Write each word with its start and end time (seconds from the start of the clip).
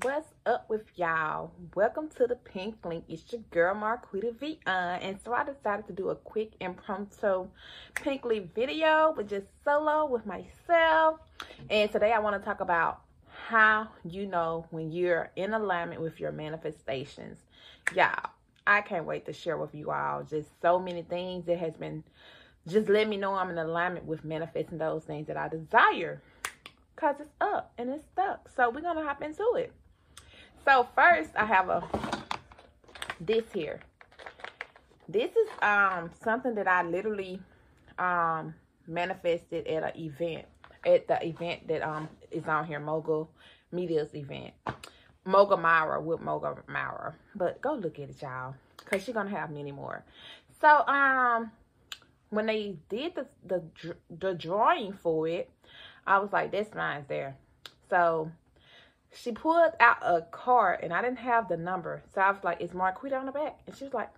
What's 0.00 0.32
up 0.46 0.70
with 0.70 0.86
y'all? 0.96 1.52
Welcome 1.74 2.08
to 2.16 2.26
the 2.26 2.36
Pink 2.36 2.76
Link. 2.82 3.04
It's 3.10 3.30
your 3.30 3.42
girl 3.50 3.74
Marquita 3.74 4.34
V. 4.40 4.58
Uh, 4.66 4.70
and 5.02 5.18
so 5.22 5.34
I 5.34 5.44
decided 5.44 5.86
to 5.86 5.92
do 5.92 6.08
a 6.08 6.14
quick 6.14 6.52
impromptu 6.60 7.46
Pink 7.94 8.24
Link 8.24 8.54
video, 8.54 9.12
but 9.14 9.28
just 9.28 9.48
solo 9.62 10.06
with 10.06 10.24
myself. 10.24 11.20
And 11.68 11.92
today 11.92 12.10
I 12.10 12.20
want 12.20 12.40
to 12.40 12.44
talk 12.44 12.62
about 12.62 13.02
how 13.48 13.88
you 14.02 14.24
know 14.24 14.64
when 14.70 14.90
you're 14.90 15.30
in 15.36 15.52
alignment 15.52 16.00
with 16.00 16.18
your 16.18 16.32
manifestations. 16.32 17.36
Y'all, 17.94 18.30
I 18.66 18.80
can't 18.80 19.04
wait 19.04 19.26
to 19.26 19.34
share 19.34 19.58
with 19.58 19.74
you 19.74 19.90
all 19.90 20.22
just 20.22 20.48
so 20.62 20.78
many 20.78 21.02
things 21.02 21.44
that 21.44 21.58
has 21.58 21.76
been 21.76 22.02
just 22.66 22.88
let 22.88 23.10
me 23.10 23.18
know 23.18 23.34
I'm 23.34 23.50
in 23.50 23.58
alignment 23.58 24.06
with 24.06 24.24
manifesting 24.24 24.78
those 24.78 25.04
things 25.04 25.26
that 25.26 25.36
I 25.36 25.48
desire 25.48 26.22
because 26.94 27.16
it's 27.20 27.34
up 27.42 27.72
and 27.76 27.90
it's 27.90 28.04
stuck. 28.12 28.48
So 28.56 28.70
we're 28.70 28.80
to 28.80 29.02
hop 29.02 29.20
into 29.22 29.52
it. 29.56 29.70
So 30.64 30.86
first 30.94 31.30
I 31.36 31.44
have 31.44 31.68
a 31.68 31.82
this 33.20 33.44
here. 33.52 33.80
This 35.08 35.30
is 35.32 35.48
um 35.60 36.10
something 36.22 36.54
that 36.54 36.68
I 36.68 36.82
literally 36.84 37.40
um 37.98 38.54
manifested 38.86 39.66
at 39.66 39.82
an 39.82 40.00
event 40.00 40.46
at 40.86 41.08
the 41.08 41.24
event 41.26 41.66
that 41.66 41.82
um 41.82 42.08
is 42.30 42.46
on 42.46 42.66
here 42.66 42.78
mogul 42.78 43.28
media's 43.72 44.14
event. 44.14 44.54
Mogul 45.24 45.56
Mara 45.56 46.00
with 46.00 46.20
mogul 46.20 46.58
Mara 46.68 47.14
but 47.34 47.60
go 47.60 47.74
look 47.74 47.98
at 47.98 48.10
it 48.10 48.22
y'all 48.22 48.54
because 48.78 49.02
she's 49.02 49.14
gonna 49.14 49.30
have 49.30 49.50
many 49.50 49.72
more. 49.72 50.04
So 50.60 50.86
um 50.86 51.50
when 52.30 52.46
they 52.46 52.76
did 52.88 53.16
the 53.16 53.26
the 53.44 53.62
the 54.16 54.34
drawing 54.34 54.92
for 54.94 55.28
it 55.28 55.50
i 56.06 56.18
was 56.18 56.32
like 56.32 56.52
this 56.52 56.68
mine's 56.72 57.08
there. 57.08 57.36
So 57.90 58.30
she 59.14 59.32
pulled 59.32 59.72
out 59.80 59.98
a 60.02 60.22
card 60.30 60.80
and 60.82 60.92
I 60.92 61.02
didn't 61.02 61.18
have 61.18 61.48
the 61.48 61.56
number. 61.56 62.02
So 62.14 62.20
I 62.20 62.30
was 62.30 62.42
like, 62.42 62.60
is 62.60 62.70
Marquita 62.70 63.18
on 63.18 63.26
the 63.26 63.32
back? 63.32 63.58
And 63.66 63.76
she 63.76 63.84
was 63.84 63.94
like, 63.94 64.10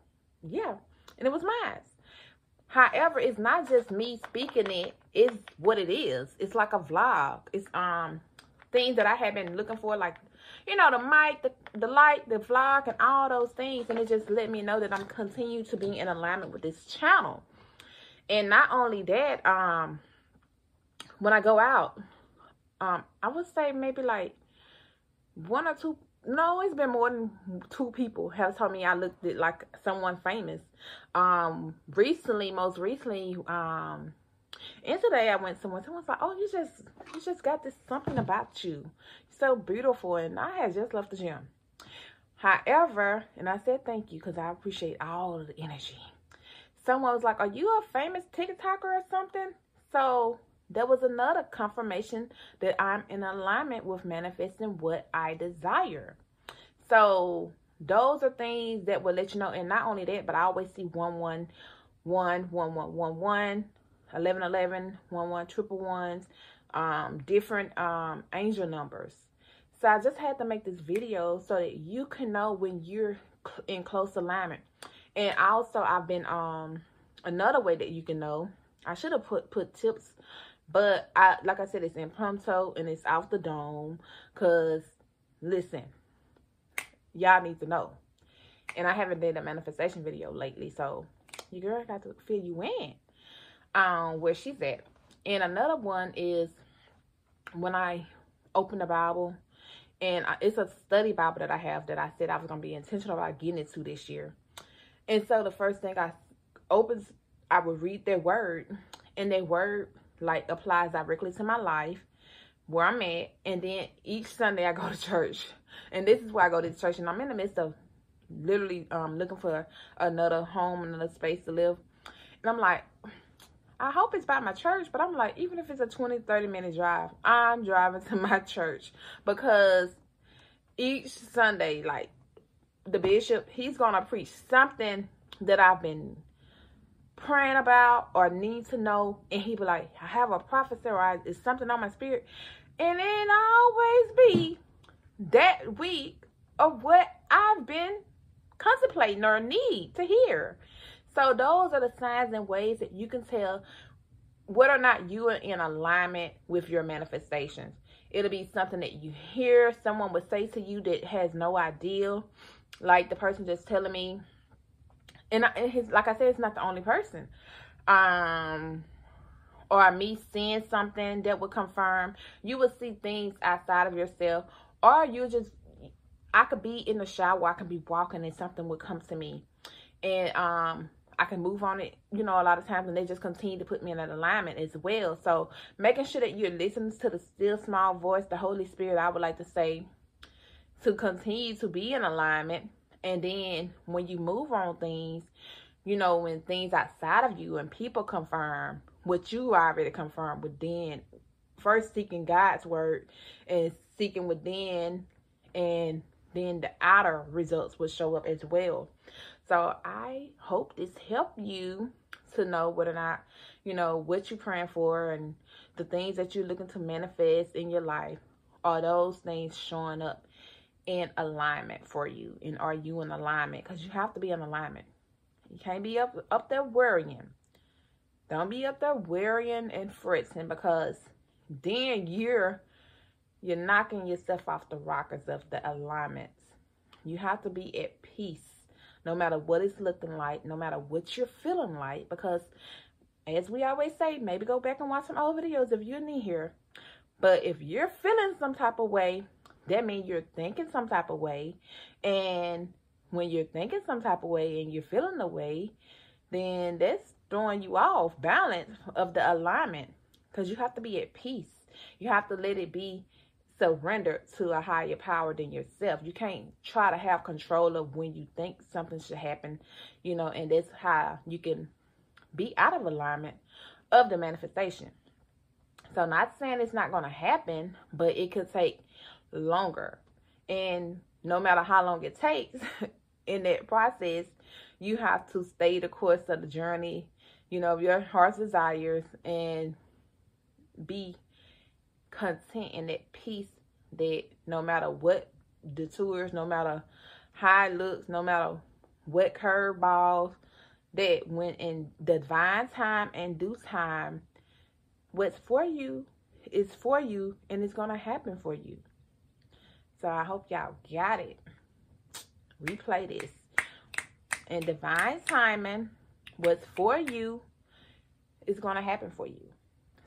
yeah. 0.42 0.74
And 1.18 1.26
it 1.26 1.32
was 1.32 1.42
mine. 1.42 1.80
However, 2.68 3.20
it's 3.20 3.38
not 3.38 3.68
just 3.68 3.90
me 3.90 4.20
speaking 4.28 4.70
it. 4.70 4.94
It's 5.12 5.36
what 5.58 5.78
it 5.78 5.90
is. 5.90 6.28
It's 6.38 6.54
like 6.54 6.72
a 6.72 6.78
vlog. 6.78 7.40
It's 7.52 7.68
um 7.72 8.20
things 8.72 8.96
that 8.96 9.06
I 9.06 9.14
have 9.14 9.34
been 9.34 9.56
looking 9.56 9.76
for, 9.76 9.96
like, 9.96 10.16
you 10.66 10.74
know, 10.74 10.90
the 10.90 10.98
mic, 10.98 11.42
the, 11.42 11.78
the 11.78 11.86
light, 11.86 12.28
the 12.28 12.36
vlog, 12.36 12.88
and 12.88 12.96
all 12.98 13.28
those 13.28 13.52
things. 13.52 13.86
And 13.88 13.98
it 13.98 14.08
just 14.08 14.28
let 14.28 14.50
me 14.50 14.62
know 14.62 14.80
that 14.80 14.92
I'm 14.92 15.06
continue 15.06 15.62
to 15.64 15.76
be 15.76 15.98
in 16.00 16.08
alignment 16.08 16.52
with 16.52 16.62
this 16.62 16.84
channel. 16.86 17.44
And 18.28 18.48
not 18.48 18.70
only 18.72 19.02
that, 19.02 19.46
um, 19.46 20.00
when 21.20 21.32
I 21.32 21.40
go 21.40 21.60
out, 21.60 22.00
um, 22.80 23.04
I 23.22 23.28
would 23.28 23.46
say 23.54 23.70
maybe 23.70 24.02
like 24.02 24.34
one 25.34 25.66
or 25.66 25.74
two 25.74 25.96
no 26.26 26.60
it's 26.60 26.74
been 26.74 26.90
more 26.90 27.10
than 27.10 27.30
two 27.70 27.90
people 27.90 28.28
have 28.30 28.56
told 28.56 28.72
me 28.72 28.84
i 28.84 28.94
looked 28.94 29.22
like 29.24 29.64
someone 29.82 30.16
famous. 30.24 30.60
Um 31.14 31.74
recently 31.94 32.50
most 32.50 32.78
recently 32.78 33.36
um 33.46 34.14
and 34.84 35.00
today 35.00 35.28
i 35.28 35.36
went 35.36 35.60
somewhere. 35.60 35.82
Someone's 35.84 36.08
like 36.08 36.18
oh 36.20 36.32
you 36.32 36.48
just 36.50 36.84
you 37.12 37.20
just 37.20 37.42
got 37.42 37.62
this 37.62 37.74
something 37.88 38.18
about 38.18 38.64
you. 38.64 38.90
So 39.28 39.56
beautiful 39.56 40.16
and 40.16 40.38
i 40.38 40.56
had 40.58 40.74
just 40.74 40.94
left 40.94 41.10
the 41.10 41.16
gym. 41.16 41.48
However 42.36 43.24
and 43.36 43.48
i 43.48 43.58
said 43.58 43.84
thank 43.84 44.12
you 44.12 44.18
because 44.18 44.38
i 44.38 44.50
appreciate 44.50 44.96
all 45.00 45.40
of 45.40 45.48
the 45.48 45.60
energy. 45.60 45.98
Someone 46.86 47.12
was 47.12 47.22
like 47.22 47.40
are 47.40 47.52
you 47.52 47.68
a 47.68 47.82
famous 47.92 48.24
tiktoker 48.34 48.84
or 48.84 49.02
something? 49.10 49.50
So 49.92 50.38
there 50.70 50.86
was 50.86 51.02
another 51.02 51.44
confirmation 51.50 52.30
that 52.60 52.80
I'm 52.80 53.04
in 53.08 53.22
alignment 53.22 53.84
with 53.84 54.04
manifesting 54.04 54.78
what 54.78 55.08
I 55.12 55.34
desire. 55.34 56.16
So 56.88 57.52
those 57.80 58.22
are 58.22 58.30
things 58.30 58.86
that 58.86 59.02
will 59.02 59.14
let 59.14 59.34
you 59.34 59.40
know. 59.40 59.50
And 59.50 59.68
not 59.68 59.86
only 59.86 60.04
that, 60.06 60.26
but 60.26 60.34
I 60.34 60.42
always 60.42 60.68
see 60.74 60.84
111, 60.84 61.48
1111, 62.04 63.64
1111, 64.10 64.98
11, 65.10 65.46
triple 65.46 65.78
ones, 65.78 66.26
um, 66.72 67.18
different 67.26 67.76
um, 67.78 68.24
angel 68.32 68.66
numbers. 68.66 69.14
So 69.80 69.88
I 69.88 70.00
just 70.00 70.16
had 70.16 70.38
to 70.38 70.44
make 70.44 70.64
this 70.64 70.80
video 70.80 71.42
so 71.46 71.56
that 71.56 71.76
you 71.76 72.06
can 72.06 72.32
know 72.32 72.52
when 72.52 72.82
you're 72.84 73.18
in 73.68 73.82
close 73.82 74.16
alignment. 74.16 74.62
And 75.14 75.36
also 75.38 75.80
I've 75.80 76.06
been, 76.06 76.24
um, 76.26 76.82
another 77.24 77.60
way 77.60 77.76
that 77.76 77.90
you 77.90 78.02
can 78.02 78.18
know, 78.18 78.48
I 78.86 78.94
should 78.94 79.12
have 79.12 79.24
put, 79.24 79.50
put 79.50 79.74
tips 79.74 80.14
but 80.70 81.10
I 81.14 81.36
like 81.44 81.60
I 81.60 81.66
said, 81.66 81.84
it's 81.84 81.96
impromptu 81.96 82.72
and 82.74 82.88
it's 82.88 83.04
off 83.06 83.30
the 83.30 83.38
dome. 83.38 84.00
Cause 84.34 84.82
listen, 85.40 85.82
y'all 87.14 87.42
need 87.42 87.60
to 87.60 87.66
know. 87.66 87.90
And 88.76 88.86
I 88.86 88.92
haven't 88.92 89.20
did 89.20 89.36
a 89.36 89.42
manifestation 89.42 90.02
video 90.02 90.32
lately, 90.32 90.70
so 90.70 91.06
your 91.50 91.62
girl 91.72 91.84
got 91.84 92.02
to 92.02 92.14
fill 92.26 92.40
you 92.40 92.62
in 92.62 92.94
um 93.74 94.20
where 94.20 94.34
she's 94.34 94.60
at. 94.62 94.80
And 95.26 95.42
another 95.42 95.76
one 95.76 96.12
is 96.16 96.50
when 97.52 97.74
I 97.74 98.06
open 98.54 98.78
the 98.78 98.86
Bible, 98.86 99.34
and 100.00 100.24
it's 100.40 100.58
a 100.58 100.68
study 100.68 101.12
Bible 101.12 101.40
that 101.40 101.50
I 101.50 101.56
have 101.56 101.86
that 101.86 101.98
I 101.98 102.10
said 102.18 102.30
I 102.30 102.36
was 102.36 102.48
gonna 102.48 102.60
be 102.60 102.74
intentional 102.74 103.16
about 103.16 103.38
getting 103.38 103.58
into 103.58 103.82
this 103.82 104.08
year. 104.08 104.34
And 105.08 105.26
so 105.26 105.42
the 105.42 105.50
first 105.50 105.82
thing 105.82 105.98
I 105.98 106.12
opens, 106.70 107.12
I 107.50 107.60
would 107.60 107.82
read 107.82 108.04
their 108.04 108.18
word, 108.18 108.76
and 109.16 109.30
their 109.30 109.44
word 109.44 109.88
like 110.24 110.46
applies 110.48 110.92
directly 110.92 111.32
to 111.32 111.44
my 111.44 111.56
life 111.56 111.98
where 112.66 112.86
I'm 112.86 113.00
at. 113.02 113.32
And 113.44 113.62
then 113.62 113.88
each 114.04 114.26
Sunday 114.26 114.66
I 114.66 114.72
go 114.72 114.88
to 114.88 115.00
church. 115.00 115.46
And 115.92 116.06
this 116.06 116.20
is 116.20 116.32
where 116.32 116.46
I 116.46 116.48
go 116.48 116.60
to 116.60 116.72
church. 116.72 116.98
And 116.98 117.08
I'm 117.08 117.20
in 117.20 117.28
the 117.28 117.34
midst 117.34 117.58
of 117.58 117.74
literally 118.30 118.86
um, 118.90 119.18
looking 119.18 119.36
for 119.36 119.66
another 119.98 120.42
home, 120.44 120.82
and 120.82 120.94
another 120.94 121.12
space 121.12 121.40
to 121.44 121.52
live. 121.52 121.76
And 122.42 122.50
I'm 122.50 122.58
like, 122.58 122.84
I 123.80 123.90
hope 123.90 124.14
it's 124.14 124.24
by 124.24 124.40
my 124.40 124.52
church. 124.52 124.88
But 124.90 125.00
I'm 125.00 125.14
like, 125.14 125.36
even 125.38 125.58
if 125.58 125.70
it's 125.70 125.80
a 125.80 125.86
20, 125.86 126.20
30 126.20 126.46
minute 126.46 126.74
drive, 126.74 127.10
I'm 127.24 127.64
driving 127.64 128.02
to 128.02 128.16
my 128.28 128.40
church. 128.40 128.92
Because 129.24 129.90
each 130.76 131.10
Sunday, 131.10 131.82
like 131.82 132.08
the 132.84 132.98
bishop, 132.98 133.48
he's 133.50 133.76
going 133.76 133.94
to 133.94 134.02
preach 134.02 134.30
something 134.48 135.08
that 135.40 135.60
I've 135.60 135.82
been 135.82 136.16
praying 137.16 137.56
about 137.56 138.08
or 138.14 138.28
need 138.28 138.66
to 138.66 138.76
know 138.76 139.18
and 139.30 139.40
he 139.40 139.56
be 139.56 139.64
like 139.64 139.90
i 140.02 140.06
have 140.06 140.30
a 140.30 140.38
prophecy 140.38 140.88
or 140.88 141.22
it's 141.24 141.42
something 141.42 141.70
on 141.70 141.80
my 141.80 141.88
spirit. 141.88 142.26
And 142.78 142.98
it 142.98 143.28
always 143.30 144.16
be 144.28 144.58
that 145.30 145.78
week 145.78 146.22
of 146.58 146.82
what 146.82 147.06
i've 147.30 147.66
been 147.66 148.00
contemplating 148.58 149.24
or 149.24 149.40
need 149.40 149.92
to 149.96 150.04
hear. 150.04 150.56
So 151.14 151.32
those 151.32 151.72
are 151.72 151.80
the 151.80 151.92
signs 151.98 152.32
and 152.32 152.48
ways 152.48 152.80
that 152.80 152.92
you 152.92 153.06
can 153.06 153.22
tell 153.22 153.62
whether 154.46 154.74
or 154.74 154.78
not 154.78 155.08
you 155.10 155.28
are 155.28 155.36
in 155.36 155.60
alignment 155.60 156.32
with 156.48 156.68
your 156.68 156.82
manifestations. 156.82 157.74
It'll 158.10 158.30
be 158.30 158.48
something 158.52 158.80
that 158.80 158.94
you 159.02 159.12
hear 159.32 159.72
someone 159.82 160.12
would 160.12 160.28
say 160.28 160.46
to 160.48 160.60
you 160.60 160.80
that 160.82 161.04
has 161.04 161.34
no 161.34 161.56
idea. 161.56 162.22
Like 162.80 163.08
the 163.08 163.16
person 163.16 163.46
just 163.46 163.66
telling 163.66 163.92
me 163.92 164.20
and, 165.34 165.70
his 165.70 165.88
like 165.90 166.06
I 166.06 166.16
said, 166.16 166.28
it's 166.28 166.38
not 166.38 166.54
the 166.54 166.62
only 166.62 166.82
person. 166.82 167.28
Um, 167.88 168.84
or 169.70 169.90
me 169.90 170.18
seeing 170.32 170.62
something 170.68 171.22
that 171.22 171.40
would 171.40 171.50
confirm. 171.50 172.14
You 172.42 172.58
would 172.58 172.78
see 172.78 172.96
things 173.02 173.34
outside 173.42 173.86
of 173.86 173.94
yourself, 173.96 174.44
or 174.82 175.04
you 175.04 175.28
just 175.28 175.50
I 176.32 176.44
could 176.44 176.62
be 176.62 176.76
in 176.78 176.98
the 176.98 177.06
shower, 177.06 177.48
I 177.48 177.52
could 177.54 177.68
be 177.68 177.82
walking, 177.88 178.24
and 178.24 178.34
something 178.34 178.68
would 178.68 178.80
come 178.80 179.00
to 179.08 179.16
me, 179.16 179.44
and 180.02 180.34
um. 180.36 180.90
I 181.16 181.26
can 181.26 181.40
move 181.40 181.62
on 181.62 181.80
it, 181.80 181.94
you 182.10 182.24
know, 182.24 182.40
a 182.40 182.42
lot 182.42 182.58
of 182.58 182.66
times, 182.66 182.88
and 182.88 182.96
they 182.96 183.04
just 183.04 183.20
continue 183.20 183.56
to 183.60 183.64
put 183.64 183.84
me 183.84 183.92
in 183.92 184.00
an 184.00 184.10
alignment 184.10 184.58
as 184.58 184.76
well. 184.76 185.16
So, 185.22 185.50
making 185.78 186.06
sure 186.06 186.20
that 186.20 186.36
you're 186.36 186.50
listening 186.50 186.90
to 186.90 187.08
the 187.08 187.20
still 187.20 187.56
small 187.56 187.94
voice, 187.94 188.26
the 188.26 188.36
Holy 188.36 188.66
Spirit, 188.66 188.98
I 188.98 189.10
would 189.10 189.22
like 189.22 189.36
to 189.38 189.44
say, 189.44 189.86
to 190.82 190.92
continue 190.94 191.54
to 191.54 191.68
be 191.68 191.92
in 191.92 192.02
alignment 192.02 192.68
and 193.04 193.22
then 193.22 193.72
when 193.84 194.08
you 194.08 194.18
move 194.18 194.52
on 194.52 194.76
things, 194.78 195.24
you 195.84 195.96
know, 195.96 196.16
when 196.16 196.40
things 196.40 196.72
outside 196.72 197.30
of 197.30 197.38
you 197.38 197.58
and 197.58 197.70
people 197.70 198.02
confirm 198.02 198.82
what 199.04 199.30
you 199.30 199.54
already 199.54 199.90
confirmed 199.90 200.42
within, 200.42 201.02
first 201.58 201.94
seeking 201.94 202.24
God's 202.24 202.64
word 202.64 203.06
and 203.46 203.70
seeking 203.98 204.26
within, 204.26 205.06
and 205.54 206.02
then 206.32 206.62
the 206.62 206.70
outer 206.80 207.24
results 207.30 207.78
will 207.78 207.88
show 207.88 208.14
up 208.16 208.26
as 208.26 208.42
well. 208.46 208.88
So 209.46 209.76
I 209.84 210.30
hope 210.38 210.74
this 210.74 210.96
helped 211.06 211.38
you 211.38 211.90
to 212.34 212.46
know 212.46 212.70
whether 212.70 212.90
or 212.90 212.94
not, 212.94 213.22
you 213.64 213.74
know, 213.74 213.98
what 213.98 214.30
you're 214.30 214.38
praying 214.38 214.68
for 214.68 215.12
and 215.12 215.34
the 215.76 215.84
things 215.84 216.16
that 216.16 216.34
you're 216.34 216.46
looking 216.46 216.68
to 216.68 216.78
manifest 216.78 217.54
in 217.54 217.70
your 217.70 217.82
life. 217.82 218.18
Are 218.64 218.80
those 218.80 219.18
things 219.18 219.58
showing 219.58 220.00
up 220.00 220.26
in 220.86 221.10
alignment 221.16 221.86
for 221.86 222.06
you? 222.06 222.38
And 222.42 222.58
are 222.58 222.74
you 222.74 223.00
in 223.02 223.10
alignment? 223.10 223.64
Because 223.64 223.82
you 223.82 223.90
have 223.90 224.14
to 224.14 224.20
be 224.20 224.30
in 224.30 224.40
alignment. 224.40 224.86
You 225.50 225.58
can't 225.58 225.82
be 225.82 225.98
up, 225.98 226.16
up 226.30 226.48
there 226.48 226.64
worrying. 226.64 227.28
Don't 228.30 228.50
be 228.50 228.64
up 228.64 228.80
there 228.80 228.94
worrying 228.94 229.70
and 229.70 229.92
fritzing 229.92 230.48
because 230.48 230.96
then 231.62 232.06
you're 232.06 232.62
you're 233.42 233.56
knocking 233.56 234.06
yourself 234.06 234.48
off 234.48 234.70
the 234.70 234.76
rockers 234.76 235.28
of 235.28 235.42
the 235.50 235.60
alignments. 235.70 236.40
You 237.04 237.18
have 237.18 237.42
to 237.42 237.50
be 237.50 237.78
at 237.78 238.00
peace 238.00 238.54
no 239.04 239.14
matter 239.14 239.38
what 239.38 239.60
it's 239.60 239.78
looking 239.78 240.16
like, 240.16 240.46
no 240.46 240.56
matter 240.56 240.78
what 240.78 241.14
you're 241.16 241.28
feeling 241.42 241.74
like, 241.74 242.08
because 242.08 242.40
as 243.26 243.50
we 243.50 243.62
always 243.62 243.92
say, 243.98 244.18
maybe 244.18 244.46
go 244.46 244.60
back 244.60 244.80
and 244.80 244.88
watch 244.88 245.06
some 245.06 245.18
old 245.18 245.36
videos 245.36 245.72
if 245.72 245.82
you're 245.82 246.00
new 246.00 246.20
here. 246.20 246.54
But 247.20 247.44
if 247.44 247.62
you're 247.62 247.92
feeling 248.02 248.34
some 248.38 248.54
type 248.54 248.78
of 248.78 248.90
way, 248.90 249.24
that 249.68 249.86
means 249.86 250.06
you're 250.06 250.24
thinking 250.36 250.66
some 250.70 250.88
type 250.88 251.10
of 251.10 251.18
way. 251.18 251.56
And 252.02 252.72
when 253.10 253.30
you're 253.30 253.44
thinking 253.44 253.80
some 253.86 254.02
type 254.02 254.22
of 254.22 254.30
way 254.30 254.62
and 254.62 254.72
you're 254.72 254.82
feeling 254.82 255.18
the 255.18 255.26
way, 255.26 255.72
then 256.30 256.78
that's 256.78 257.14
throwing 257.30 257.62
you 257.62 257.76
off 257.76 258.20
balance 258.20 258.76
of 258.94 259.14
the 259.14 259.32
alignment. 259.32 259.92
Because 260.30 260.50
you 260.50 260.56
have 260.56 260.74
to 260.74 260.80
be 260.80 261.00
at 261.00 261.14
peace. 261.14 261.66
You 261.98 262.08
have 262.08 262.28
to 262.28 262.34
let 262.34 262.58
it 262.58 262.72
be 262.72 263.04
surrendered 263.58 264.22
to 264.36 264.50
a 264.50 264.60
higher 264.60 264.96
power 264.96 265.32
than 265.32 265.52
yourself. 265.52 266.00
You 266.02 266.12
can't 266.12 266.46
try 266.64 266.90
to 266.90 266.96
have 266.96 267.24
control 267.24 267.76
of 267.76 267.94
when 267.94 268.14
you 268.14 268.26
think 268.36 268.56
something 268.72 268.98
should 268.98 269.16
happen, 269.16 269.60
you 270.02 270.16
know, 270.16 270.28
and 270.28 270.50
that's 270.50 270.68
how 270.76 271.18
you 271.26 271.38
can 271.38 271.68
be 272.34 272.52
out 272.56 272.74
of 272.74 272.84
alignment 272.84 273.36
of 273.92 274.10
the 274.10 274.18
manifestation. 274.18 274.90
So 275.94 276.04
not 276.04 276.36
saying 276.38 276.60
it's 276.60 276.72
not 276.72 276.90
going 276.90 277.04
to 277.04 277.08
happen, 277.08 277.76
but 277.92 278.16
it 278.16 278.32
could 278.32 278.52
take 278.52 278.80
longer. 279.34 279.98
And 280.48 281.00
no 281.22 281.40
matter 281.40 281.62
how 281.62 281.84
long 281.84 282.04
it 282.04 282.18
takes 282.18 282.60
in 283.26 283.42
that 283.44 283.66
process, 283.66 284.26
you 284.78 284.96
have 284.96 285.30
to 285.32 285.44
stay 285.44 285.78
the 285.78 285.88
course 285.88 286.22
of 286.28 286.40
the 286.40 286.46
journey, 286.46 287.06
you 287.50 287.60
know, 287.60 287.78
your 287.78 288.00
heart's 288.00 288.38
desires 288.38 289.04
and 289.24 289.74
be 290.86 291.16
content 292.10 292.70
and 292.74 292.88
that 292.88 293.12
peace 293.12 293.48
that 293.96 294.24
no 294.46 294.62
matter 294.62 294.90
what 294.90 295.30
detours, 295.74 296.32
no 296.32 296.44
matter 296.46 296.82
how 297.32 297.66
it 297.66 297.76
looks, 297.76 298.08
no 298.08 298.22
matter 298.22 298.56
what 299.06 299.34
curveballs, 299.34 300.32
that 300.94 301.26
when 301.28 301.54
in 301.54 301.90
divine 302.02 302.68
time 302.68 303.10
and 303.14 303.38
due 303.38 303.56
time, 303.66 304.22
what's 305.12 305.38
for 305.46 305.64
you 305.64 306.04
is 306.50 306.74
for 306.74 307.00
you 307.00 307.36
and 307.50 307.62
it's 307.62 307.72
going 307.72 307.90
to 307.90 307.96
happen 307.96 308.38
for 308.42 308.54
you. 308.54 308.78
So 310.04 310.10
I 310.10 310.22
hope 310.22 310.50
y'all 310.50 310.74
got 310.92 311.18
it. 311.18 311.38
Replay 312.62 313.08
this. 313.08 313.30
And 314.48 314.66
divine 314.66 315.20
timing, 315.26 315.88
what's 316.36 316.66
for 316.76 316.98
you 316.98 317.40
is 318.46 318.60
going 318.60 318.76
to 318.76 318.82
happen 318.82 319.10
for 319.16 319.26
you. 319.26 319.40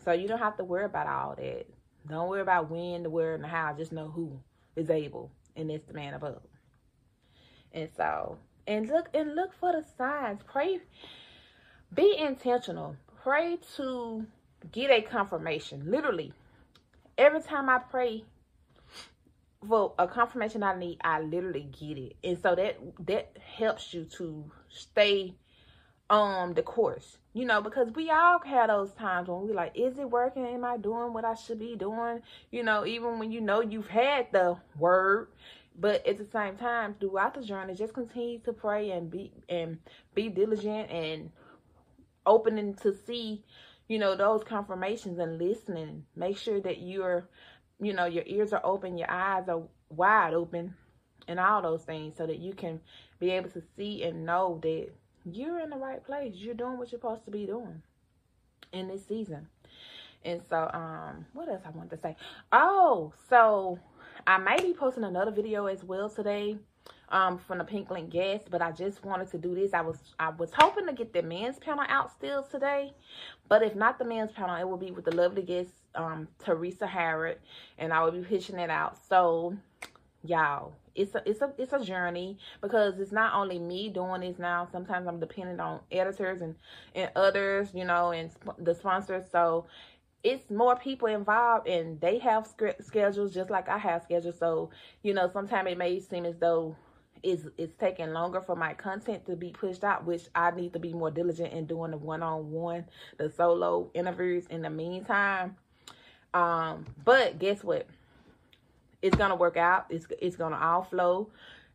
So 0.06 0.12
you 0.12 0.28
don't 0.28 0.38
have 0.38 0.56
to 0.58 0.64
worry 0.64 0.86
about 0.86 1.08
all 1.08 1.34
that. 1.38 1.66
Don't 2.08 2.30
worry 2.30 2.42
about 2.42 2.70
when, 2.70 3.02
the 3.02 3.10
where, 3.10 3.34
and 3.34 3.44
the 3.44 3.48
how. 3.48 3.74
Just 3.76 3.92
know 3.92 4.08
who 4.08 4.40
is 4.76 4.92
able, 4.92 5.32
and 5.56 5.72
it's 5.72 5.86
the 5.86 5.96
man 5.96 6.14
above. 6.14 6.44
And 7.72 7.90
so, 7.98 8.38
and 8.68 8.88
look 8.88 9.10
and 9.16 9.34
look 9.34 9.50
for 9.60 9.72
the 9.72 9.84
signs. 9.98 10.42
Pray, 10.46 10.80
be 11.92 12.16
intentional. 12.20 12.96
Pray 13.24 13.58
to 13.78 14.28
get 14.72 14.92
a 14.92 15.02
confirmation. 15.02 15.90
Literally, 15.90 16.34
every 17.18 17.42
time 17.42 17.68
I 17.68 17.80
pray 17.80 18.26
for 19.68 19.94
a 19.98 20.08
confirmation 20.08 20.64
I 20.64 20.78
need, 20.78 21.00
I 21.04 21.22
literally 21.22 21.68
get 21.80 21.98
it. 21.98 22.16
And 22.24 22.38
so 22.38 22.56
that 22.56 22.78
that 23.06 23.38
helps 23.58 23.94
you 23.94 24.06
to 24.18 24.52
stay 24.70 25.36
um 26.10 26.54
the 26.54 26.62
course 26.64 27.18
you 27.34 27.44
know 27.44 27.62
because 27.62 27.92
we 27.92 28.10
all 28.10 28.40
have 28.40 28.70
those 28.70 28.94
times 28.94 29.28
when 29.28 29.46
we 29.46 29.52
like 29.52 29.74
is 29.76 30.00
it 30.00 30.10
working? 30.10 30.46
Am 30.46 30.64
i 30.64 30.78
doing 30.78 31.12
what 31.12 31.26
i 31.26 31.34
should 31.36 31.60
be 31.60 31.76
doing? 31.76 32.22
You 32.50 32.64
know 32.64 32.86
even 32.86 33.20
when 33.20 33.32
you 33.32 33.42
know 33.42 33.62
you've 33.62 33.90
had 33.90 34.28
the 34.32 34.58
word 34.78 35.28
but 35.78 36.06
at 36.08 36.18
the 36.18 36.26
same 36.26 36.56
time 36.56 36.96
throughout 37.00 37.34
the 37.34 37.42
journey 37.42 37.76
just 37.76 37.94
continue 37.94 38.40
to 38.40 38.54
pray 38.54 38.92
and 38.92 39.12
be 39.12 39.34
and 39.50 39.80
be 40.16 40.30
diligent 40.30 40.90
and 40.90 41.30
opening 42.26 42.74
to 42.76 42.94
see 42.94 43.44
you 43.88 44.00
know 44.00 44.16
those 44.16 44.44
confirmations 44.44 45.20
and 45.20 45.38
listening. 45.38 46.06
Make 46.16 46.38
sure 46.38 46.60
that 46.62 46.80
you're 46.82 47.28
you 47.80 47.94
know 47.94 48.06
your 48.06 48.24
ears 48.26 48.54
are 48.54 48.62
open 48.64 48.98
your 48.98 49.10
eyes 49.10 49.48
are 49.48 49.62
wide 49.90 50.34
open 50.34 50.74
and 51.28 51.40
all 51.40 51.62
those 51.62 51.84
things 51.84 52.16
so 52.18 52.26
that 52.26 52.40
you 52.40 52.54
can 52.54 52.80
be 53.20 53.32
able 53.32 53.50
to 53.50 53.62
see 53.76 54.04
and 54.04 54.26
know 54.26 54.60
that 54.62 54.90
you're 55.32 55.60
in 55.60 55.70
the 55.70 55.78
right 55.78 56.04
place. 56.04 56.34
You're 56.36 56.54
doing 56.54 56.78
what 56.78 56.92
you're 56.92 57.00
supposed 57.00 57.26
to 57.26 57.32
be 57.32 57.46
doing 57.46 57.82
in 58.72 58.88
this 58.88 59.06
season. 59.06 59.48
And 60.24 60.42
so, 60.50 60.70
um, 60.74 61.26
what 61.34 61.50
else 61.50 61.62
I 61.66 61.70
want 61.72 61.90
to 61.92 61.98
say? 61.98 62.16
Oh, 62.52 63.14
so 63.30 63.80
I 64.26 64.38
might 64.38 64.62
be 64.62 64.74
posting 64.74 65.04
another 65.04 65.32
video 65.32 65.68
as 65.68 65.84
well 65.84 66.10
today 66.10 66.58
um 67.10 67.38
from 67.38 67.58
the 67.60 67.64
pink 67.64 67.90
link 67.90 68.10
guest 68.10 68.48
but 68.50 68.62
i 68.62 68.72
just 68.72 69.04
wanted 69.06 69.30
to 69.32 69.38
do 69.38 69.56
this. 69.56 69.74
I 69.74 69.82
was 69.82 69.98
i 70.20 70.30
was 70.30 70.52
hoping 70.54 70.88
to 70.88 70.94
get 70.94 71.14
the 71.14 71.22
men's 71.22 71.60
panel 71.60 71.86
out 71.88 72.12
still 72.12 72.44
today 72.44 72.94
but 73.48 73.64
if 73.64 73.76
not 73.76 73.98
the 74.00 74.06
men's 74.06 74.32
panel 74.32 74.56
it 74.56 74.68
will 74.68 74.78
be 74.78 74.92
with 74.92 75.06
the 75.06 75.16
lovely 75.16 75.42
guest 75.42 75.72
um 75.96 76.28
teresa 76.44 76.88
harrod 76.88 77.38
and 77.78 77.94
i 77.94 78.04
will 78.04 78.12
be 78.12 78.22
pushing 78.22 78.60
it 78.60 78.70
out. 78.70 78.98
So 79.08 79.56
y'all 80.24 80.74
it's 80.96 81.14
a 81.16 81.30
it's 81.30 81.42
a 81.42 81.54
it's 81.58 81.74
a 81.74 81.84
journey 81.84 82.38
because 82.62 83.00
it's 83.00 83.12
not 83.12 83.34
only 83.36 83.60
me 83.60 83.90
doing 83.90 84.22
this 84.22 84.40
now. 84.40 84.68
Sometimes 84.72 85.08
i'm 85.08 85.20
dependent 85.20 85.62
on 85.62 85.80
editors 85.92 86.42
and 86.42 86.56
and 86.96 87.12
others 87.16 87.70
you 87.74 87.86
know 87.86 88.12
and 88.12 88.32
sp 88.34 88.52
the 88.58 88.74
sponsors. 88.74 89.26
So 89.32 89.68
it's 90.24 90.50
more 90.50 90.76
people 90.76 91.08
involved 91.08 91.68
and 91.68 92.02
they 92.02 92.18
have 92.18 92.48
schedules 92.82 93.34
just 93.34 93.50
like 93.50 93.70
i 93.70 93.78
have 93.78 94.04
schedules. 94.04 94.38
So 94.40 94.72
you 95.04 95.14
know 95.14 95.30
sometimes 95.32 95.70
it 95.72 95.78
may 95.78 96.00
seem 96.00 96.26
as 96.26 96.38
though 96.38 96.76
it's 97.24 97.48
it's 97.58 97.74
taking 97.80 98.12
longer 98.14 98.42
for 98.42 98.56
my 98.56 98.74
content 98.74 99.26
to 99.26 99.36
be 99.36 99.52
pushed 99.52 99.84
out 99.84 100.06
which 100.06 100.24
i 100.36 100.52
need 100.52 100.74
to 100.74 100.80
be 100.80 100.94
more 100.94 101.12
diligent 101.12 101.54
in 101.54 101.66
doing 101.66 101.92
the 101.92 101.98
one-on-one 101.98 102.82
-on 102.82 102.84
-one, 102.84 103.18
the 103.18 103.30
solo 103.30 103.90
interviews 103.94 104.46
in 104.48 104.62
the 104.62 104.70
meantime 104.70 105.56
um 106.34 106.86
but 107.04 107.40
guess 107.40 107.64
what 107.64 107.88
it's 109.02 109.16
gonna 109.16 109.36
work 109.36 109.58
out. 109.58 109.86
It's 109.90 110.08
it's 110.20 110.36
gonna 110.36 110.58
all 110.58 110.84
flow, 110.84 111.30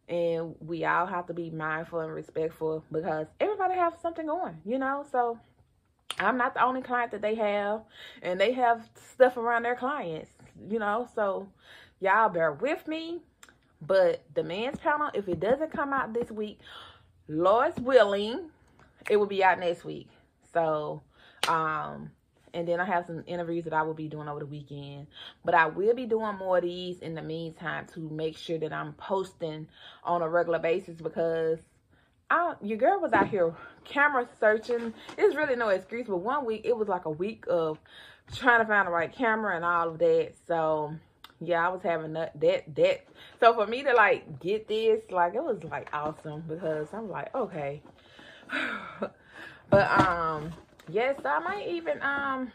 and 0.08 0.54
we 0.60 0.84
all 0.84 1.06
have 1.06 1.26
to 1.26 1.34
be 1.34 1.50
mindful 1.50 2.00
and 2.00 2.12
respectful 2.12 2.84
because 2.90 3.26
everybody 3.40 3.74
has 3.74 3.94
something 4.00 4.26
going, 4.26 4.58
you 4.64 4.78
know. 4.78 5.04
So 5.10 5.38
I'm 6.18 6.36
not 6.36 6.54
the 6.54 6.64
only 6.64 6.82
client 6.82 7.12
that 7.12 7.22
they 7.22 7.34
have, 7.36 7.82
and 8.22 8.40
they 8.40 8.52
have 8.52 8.88
stuff 9.14 9.36
around 9.36 9.64
their 9.64 9.76
clients, 9.76 10.30
you 10.68 10.78
know. 10.78 11.08
So 11.14 11.48
y'all 12.00 12.28
bear 12.28 12.52
with 12.52 12.86
me. 12.88 13.22
But 13.84 14.24
the 14.34 14.44
men's 14.44 14.78
panel, 14.78 15.10
if 15.12 15.28
it 15.28 15.40
doesn't 15.40 15.72
come 15.72 15.92
out 15.92 16.14
this 16.14 16.30
week, 16.30 16.60
Lord's 17.28 17.78
willing, 17.80 18.50
it 19.10 19.16
will 19.16 19.26
be 19.26 19.42
out 19.42 19.58
next 19.58 19.84
week. 19.84 20.08
So 20.52 21.02
um 21.48 22.10
and 22.54 22.68
then 22.68 22.80
I 22.80 22.84
have 22.84 23.06
some 23.06 23.24
interviews 23.26 23.64
that 23.64 23.72
I 23.72 23.82
will 23.82 23.94
be 23.94 24.08
doing 24.08 24.28
over 24.28 24.40
the 24.40 24.46
weekend. 24.46 25.06
But 25.44 25.54
I 25.54 25.66
will 25.66 25.94
be 25.94 26.06
doing 26.06 26.36
more 26.36 26.58
of 26.58 26.62
these 26.62 26.98
in 27.00 27.14
the 27.14 27.22
meantime 27.22 27.86
to 27.94 28.00
make 28.10 28.36
sure 28.36 28.58
that 28.58 28.72
I'm 28.72 28.92
posting 28.94 29.68
on 30.04 30.22
a 30.22 30.28
regular 30.28 30.58
basis 30.58 31.00
because 31.00 31.58
I, 32.30 32.54
your 32.62 32.78
girl 32.78 33.00
was 33.00 33.12
out 33.12 33.28
here 33.28 33.54
camera 33.84 34.26
searching. 34.38 34.94
It's 35.18 35.34
really 35.34 35.56
no 35.56 35.68
excuse, 35.68 36.06
but 36.06 36.18
one 36.18 36.44
week, 36.44 36.62
it 36.64 36.76
was 36.76 36.88
like 36.88 37.04
a 37.04 37.10
week 37.10 37.44
of 37.48 37.78
trying 38.34 38.60
to 38.60 38.66
find 38.66 38.86
the 38.86 38.92
right 38.92 39.12
camera 39.12 39.56
and 39.56 39.64
all 39.64 39.88
of 39.88 39.98
that. 39.98 40.32
So, 40.46 40.94
yeah, 41.46 41.66
I 41.66 41.70
was 41.70 41.82
having 41.82 42.12
that, 42.14 42.38
that, 42.40 42.74
that. 42.74 43.06
So, 43.40 43.54
for 43.54 43.66
me 43.66 43.82
to, 43.82 43.92
like, 43.94 44.40
get 44.40 44.68
this, 44.68 45.02
like, 45.10 45.34
it 45.34 45.42
was, 45.42 45.62
like, 45.64 45.88
awesome 45.92 46.44
because 46.48 46.88
I'm 46.92 47.10
like, 47.10 47.34
okay. 47.34 47.82
but, 49.70 50.00
um, 50.00 50.52
yes 50.90 51.16
i 51.24 51.38
might 51.38 51.68
even 51.68 52.00
um 52.02 52.50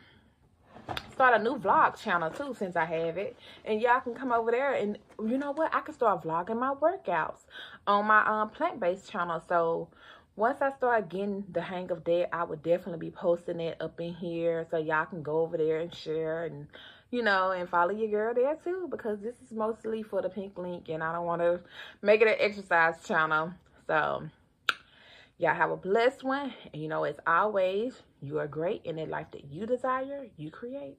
start 1.11 1.39
a 1.39 1.43
new 1.43 1.57
vlog 1.57 1.95
channel 1.97 2.29
too 2.29 2.53
since 2.57 2.75
i 2.75 2.85
have 2.85 3.17
it 3.17 3.37
and 3.65 3.81
y'all 3.81 3.99
can 3.99 4.13
come 4.13 4.31
over 4.31 4.51
there 4.51 4.73
and 4.73 4.97
you 5.25 5.37
know 5.37 5.51
what 5.51 5.73
i 5.73 5.79
can 5.81 5.93
start 5.93 6.23
vlogging 6.23 6.59
my 6.59 6.73
workouts 6.75 7.45
on 7.85 8.05
my 8.05 8.25
um 8.25 8.49
plant-based 8.49 9.09
channel 9.09 9.41
so 9.47 9.87
once 10.37 10.61
i 10.61 10.71
start 10.71 11.09
getting 11.09 11.43
the 11.51 11.61
hang 11.61 11.91
of 11.91 12.03
that 12.05 12.33
i 12.33 12.43
would 12.43 12.63
definitely 12.63 13.05
be 13.07 13.11
posting 13.11 13.59
it 13.59 13.75
up 13.81 13.99
in 13.99 14.13
here 14.13 14.65
so 14.71 14.77
y'all 14.77 15.05
can 15.05 15.21
go 15.21 15.41
over 15.41 15.57
there 15.57 15.79
and 15.79 15.93
share 15.93 16.45
and 16.45 16.67
you 17.09 17.23
know, 17.23 17.51
and 17.51 17.69
follow 17.69 17.91
your 17.91 18.09
girl 18.09 18.33
there 18.33 18.57
too 18.65 18.85
because 18.91 19.21
this 19.21 19.35
is 19.41 19.53
mostly 19.53 20.03
for 20.03 20.21
the 20.21 20.27
pink 20.27 20.57
link 20.57 20.89
and 20.89 21.01
I 21.01 21.13
don't 21.13 21.25
want 21.25 21.41
to 21.41 21.61
make 22.01 22.21
it 22.21 22.27
an 22.27 22.35
exercise 22.37 23.01
channel. 23.07 23.53
So, 23.87 24.23
Y'all 25.39 25.53
have 25.53 25.69
a 25.69 25.77
blessed 25.77 26.23
one. 26.23 26.51
And 26.73 26.81
you 26.81 26.87
know, 26.87 27.03
as 27.03 27.19
always, 27.27 28.01
you 28.21 28.39
are 28.39 28.47
great 28.47 28.81
in 28.85 28.95
the 28.95 29.05
life 29.05 29.27
that 29.31 29.51
you 29.51 29.67
desire, 29.67 30.25
you 30.35 30.49
create. 30.49 30.97